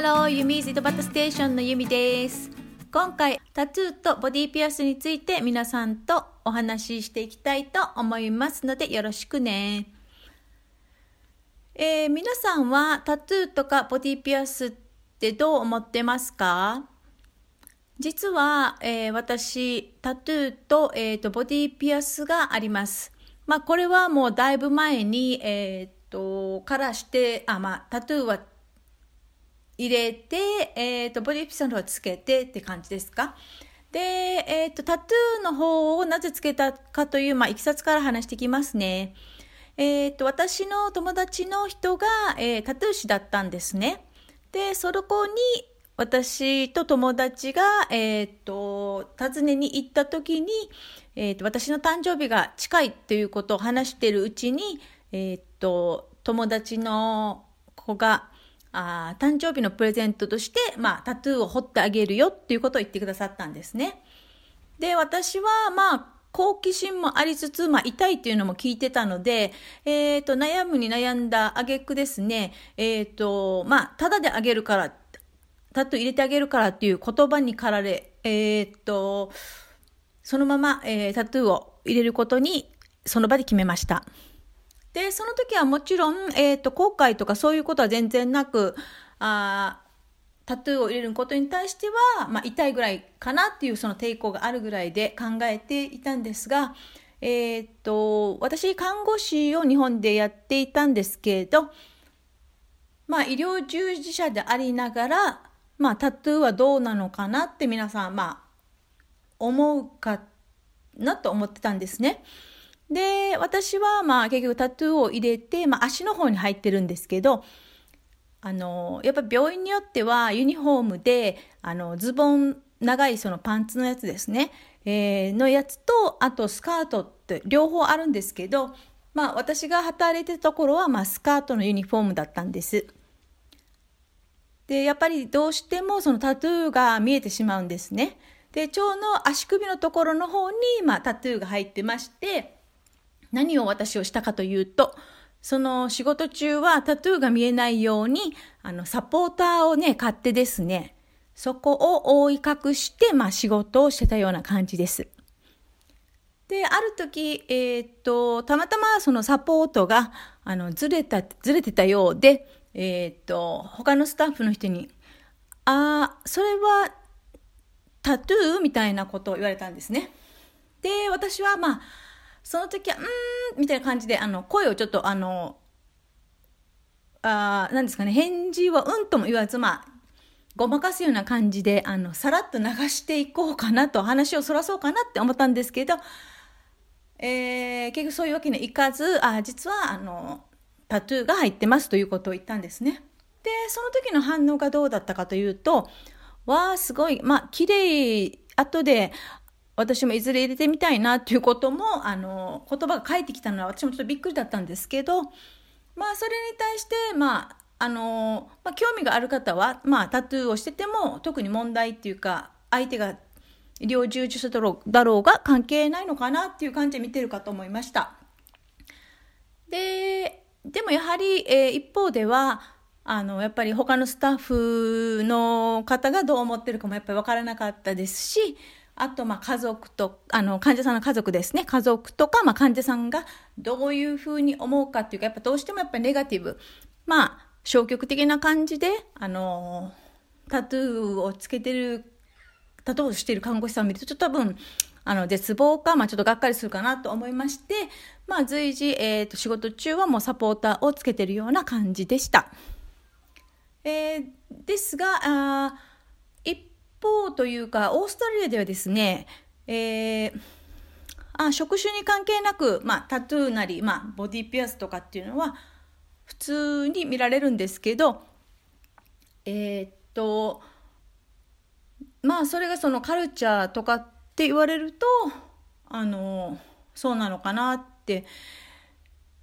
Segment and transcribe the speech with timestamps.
[0.00, 2.50] ハロー、ユミーズ井戸端ステーションのユミです。
[2.90, 9.88] 今回、タトゥーとボディピアスについて皆さんとお話ししていきたいと思いますのでよろしくね。
[11.74, 14.72] えー皆さんはタトゥーとかボディピアスっ
[15.18, 16.88] てどう思ってますか？
[17.98, 23.12] 実は、えー私、タトゥーと,、えーとボディピアスがあります。
[23.46, 28.38] まあ、これはもうだいぶ前に、えーと、からして、あ、まあ、タトゥーは
[29.86, 30.36] 入れて、
[30.76, 33.34] えーと、ボディピアスの方はつけてって感じですか？
[33.90, 39.14] で、えーと、タトゥーの方をなぜつけたかという、まあ、いきさつから話していきますね。
[39.76, 42.06] えーと、私の友達の人が、
[42.36, 44.04] えータトゥー師だったんですね。
[44.52, 45.32] で、そこに
[45.96, 50.48] 私と友達が、えー、と訪ねに行った時に、
[51.14, 54.80] えー、と私の誕生日が近いっていうことを話しているうちに、
[55.12, 57.44] えー、と友達の
[57.74, 58.29] 子が
[58.72, 64.02] あ誕生日のプレゼントとして、まあ、タトゥーを彫ってあげるよっていうことを言ってくださったんですね。
[64.78, 69.52] で、私は、まあ、好奇心もありつつ、まあ、痛いっていうのも聞いてたので、
[69.84, 74.94] えっ、と、悩むに悩んだ挙句ですね、えっ、と、まあ、ただであげるから、
[75.72, 79.32] タトゥー入れてあげるからっていう言葉に駆られ、えっ、と、
[80.22, 82.70] そのまま、えータトゥーを入れることに、
[83.04, 84.04] その場で決めました。
[84.92, 88.74] で、その時はもちろん、えっ、と、後悔とかそういうことは全然なく、
[89.18, 89.90] あー
[90.50, 91.86] タトゥーを入れることに対して
[92.18, 96.74] は、まあ、痛いぐらいかなっていうその抵抗があるぐらいで考えていたんですが、
[97.20, 101.70] えーっと、私、看護師を日本でやっていたんですけれど、
[103.06, 105.40] まあ、医療従事者でありながら、
[105.78, 108.50] まあ、タトゥーはどうなのかなって皆さん、まあ、
[109.38, 110.22] 思うか
[110.96, 112.24] なと思ってたんですね。
[112.90, 117.44] で、私は、まあ、結局タトゥーを入れて、まあ、足の方に入ってるんですけど、
[118.42, 124.50] あのやっぱ病院によってはユニフォームであのズボン長いそのパンツのやつですね、
[124.86, 128.74] えーのやつとあとスカートって両方あるんですけど、
[129.12, 132.86] まあ、私が働いてたところは、まあ、スカートのユニフォームだったんです。
[134.66, 138.16] でやっぱりどうしてもそのタトゥーが見えてしまうんですね。
[138.52, 142.59] で腸の足首のところの方に、まあ、タトゥーが入ってまして
[143.32, 144.94] 何を私をしたかというと
[145.42, 150.94] その仕事中はタトゥーが見えないようにあのサポーターをね買ってですね
[151.34, 155.08] そこを覆い隠して、まあ、仕事をしてたような感じです。
[156.48, 160.12] である時、えーっとたまたまそのサポートが
[160.44, 164.90] あのずれたずれてたようで、えーっと他のスタッフの人に
[165.64, 166.92] 「ああそれは
[168.02, 170.10] タトゥー?」みたいなことを言われたんですね。
[170.82, 171.80] で私はまあ
[172.50, 175.58] その時は、うーん、みたいな感じで、あの、声をちょっと、あの、
[177.22, 179.92] あーなんですかね、返事はうんとも言わず、まあ、
[180.56, 185.94] ごまかすような感じで、あの、さらっと流していこうかなと、話をそらそうかなって思ったんですけど、
[187.20, 190.44] えー結局そういうわけにはいかず、あ実は、あの、
[190.88, 193.00] タトゥーが入ってますということを言ったんですね。
[193.44, 195.88] で、その時の反応がどうだったかというと、
[196.46, 199.12] わあ、すごい、まあ、綺麗、後で、
[199.80, 213.16] 私もいずれ入れてみたいなっていうこともあの言葉が返ってきたのは私もちょっとびっくりだったんですけどまあそれに対してまああの、まあ、興味がある方は、まあ、タトゥーをしてても特に問題っていうか相手が
[213.80, 218.12] 医療従事者だろうだろうが関係ないのかなっていう感じで見てるかと思いました。
[219.70, 222.60] ででもやはり、えー一方では
[223.02, 228.56] あのやっぱり他のスタッフの方がどう思ってるかもやっぱり分からなかったですし
[229.00, 233.24] あとま家族とあの患者さんの家族ですね家族とかま患者さんが
[233.58, 236.58] どういうふうに思うかっていうかやっぱどうしてもやっぱりネガティブ
[237.06, 239.92] まあ消極的な感じであの
[240.48, 242.04] タトゥーをつけてる
[242.84, 244.56] タトゥーをしている看護師さんを見るとちょっと多分
[245.04, 247.74] あの絶望か、まあ、ちょっとがっかりするかなと思いまして、
[248.26, 252.48] まあ、随時、えー、と仕事中はもうサポーターをつけてるような感じでした。
[253.82, 254.24] えー
[254.66, 255.74] ですがあ
[257.00, 259.26] 方というかオーストラリアではですね、
[259.66, 260.40] えー
[261.42, 265.54] あ職種に関係なく、まあ、タトゥーなり、まあ、ボディピアスとかっていうのは
[266.26, 268.22] 普通に見られるんですけど
[269.46, 270.60] えーっと
[272.22, 274.06] まあそれがそのカルチャーとかっ
[274.36, 275.06] て言われると
[275.88, 276.58] あの
[276.94, 278.26] そうなのかなって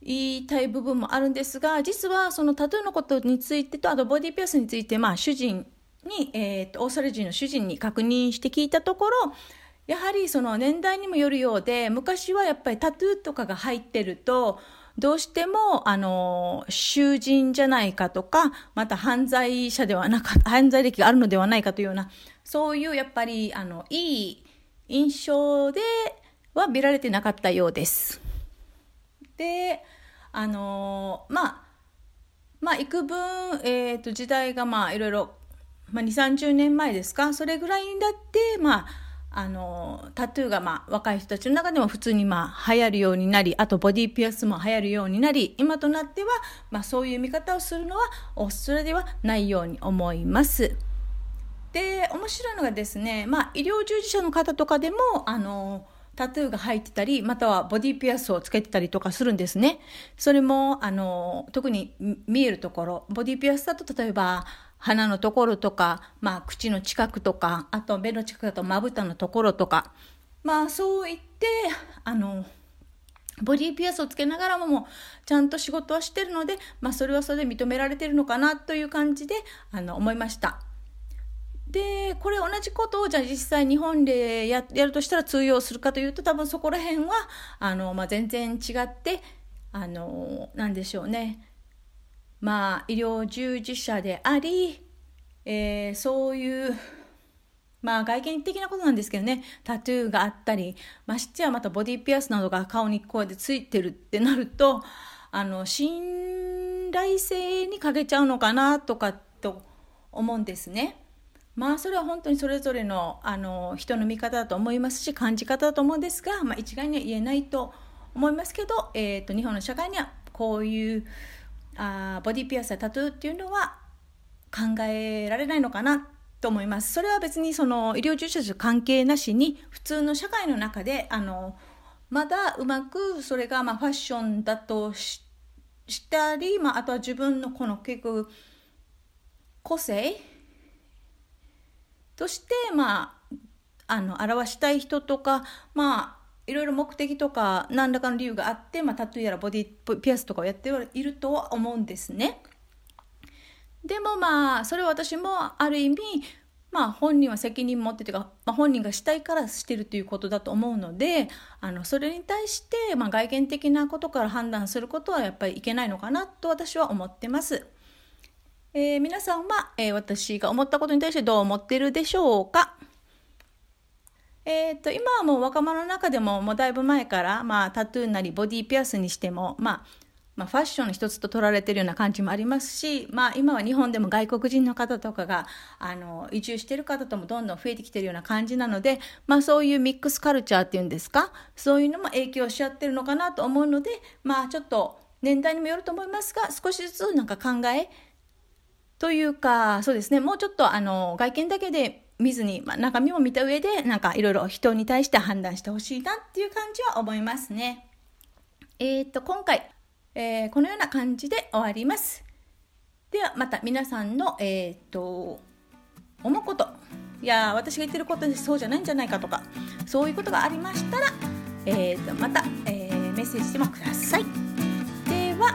[0.02, 5.66] 言いたい部分もあるんですが実はそのタトゥーのことについてとあとボディピアスについてまあ主人
[6.08, 9.34] に、えー、とオーストラリア人の主人に確認して聞いたところ
[9.86, 14.60] やはりその年代にもよるようで昔はやっぱりタトゥーとかが入ってると
[14.98, 22.10] どうしても、あの、囚人じゃないかとか、また犯罪者ではなかっ、犯罪歴があるのではないかというような、
[22.44, 24.44] そういうやっぱり、あの、いい
[24.88, 25.82] 印象で
[26.56, 28.20] は見られてなかったようです。
[29.38, 29.84] で、
[30.32, 31.64] あの、まあ、
[32.60, 35.37] まあ、幾分、えっ、ー、と、時代がまあ、いろいろ、
[35.92, 38.88] まあ、2、30年前ですか、それぐらいになって、まあ、
[39.30, 46.30] あのタトゥーが、まあ、若い人たちの中でも普通に、まあ、流行るようになりあとボディピアスも流行るようになり今となっては、
[46.72, 48.02] まあ、そういう見方をするのは
[48.36, 50.76] オーストラリアではないように思います。
[51.72, 54.98] で面白いのがですね、まあ、医療従事者の方とかでも
[55.28, 55.86] あの
[56.16, 59.80] タトゥーが入ってたりまたはボディピアスをつけてたりとかするんですね。
[60.18, 61.94] それもあの特に
[62.26, 69.92] 見えるところボディピアスだと例えば鼻のところとか、まあ、口の近くとかあと目の近くだとまぶたのところとか
[70.44, 71.48] まあそう言って
[72.04, 72.46] あの
[73.42, 74.88] ボディーピアスをつけながらもも
[75.26, 79.36] ちゃんと仕事はしてるので、まあ、それはそれで認められてるのかなという感じで
[79.72, 80.60] あの思いました。
[81.68, 87.12] でこれ同じことをじゃあ実際日本でやるとしたら通用するかというと多分そこら辺は
[87.60, 89.22] あの、まあ、全然違って
[89.74, 91.46] あのなんでしょうね
[92.40, 94.82] まあ、医療従事者であり、
[95.46, 96.76] えー、そういう、
[97.82, 100.76] まあ、外見的なことなんですけどねタトゥーがあったり
[101.06, 104.84] ましてやまたボディピアスなどが顔にこうやってついてるってなると
[105.32, 109.62] あの信頼性に欠けちゃうのかなとかと
[110.12, 110.98] 思うんですね。
[111.56, 117.74] まあそれは本当にそれぞれのあの人の見方だと思いますし感じ方だと思うんですが、まあ、一概には言えないと
[118.14, 121.06] 思いますけど、えーと日本の社会にはこういう
[121.78, 123.78] あボディピアスやタトゥーっていうのは
[124.52, 126.08] 考えられないのかな
[126.42, 126.94] と思います。
[126.94, 131.58] それは別にその医療従事者と関係なしに普通の社会の中であの
[132.10, 135.22] まだうまくそれがまあファッションだとし
[136.10, 138.28] たり、まあ、あとは自分のこの結構
[139.64, 140.16] 個性
[142.16, 143.18] としてまあ
[143.88, 146.17] あの表したい人とかまあ
[146.48, 152.42] いろいろ目的とか何らかの理由があって、まあ、タトゥーやらボディピアスとかをやっているとは思うんですね。
[153.84, 155.98] でもまあそれは私もある意味
[156.72, 161.30] まあ本人は責任持ってというか、まあ、本人がしたいからしてるということだと思うので
[161.62, 167.66] あのそれに対して、まあ、外見的なことから判断することはやっぱりいけないのかなと私は思ってます。
[168.74, 172.76] えー、皆さんは、えー、私が思ったことに対してどう思ってるでしょうか？
[174.50, 179.86] えーと、今はもう若者の中でももうだいぶ前から、まあ、タトゥーなりボディピアスにしても、まあ
[180.38, 185.48] まあ、ファッションの一つと取られてるような感じもありますし、まあ、今は日本でも外国人の方とかが
[185.80, 191.34] あの移住してる方ともどんどん増えてきてるような感じなので、まあ、そういうミックスカルチャーっていうんですか？
[191.58, 193.90] そういうのも影響し合ってるのかなと思うので、
[194.24, 197.90] まあ、ちょっと年代にもよると思いますが少しずつなんか考え
[198.98, 200.22] というかそうですね。
[200.22, 207.88] もうちょっとあの外見だけで見ずに、まあ、中身も見た上で、なんかいろいろ人に対して判断してほしいなっていう感じは思いますね。
[208.80, 209.70] えっ、と、今回、
[210.16, 212.24] えー、このような感じで終わります。
[213.12, 215.40] では、また皆さんの、えっ、と、
[216.24, 216.68] 思うこと、
[217.22, 219.44] いや、私が言ってることでそうじゃないんじゃないかとか、
[219.86, 221.08] そういうことがありましたら、
[221.66, 224.24] えっ、と、また、えー、メッセージでもください。
[225.08, 225.54] では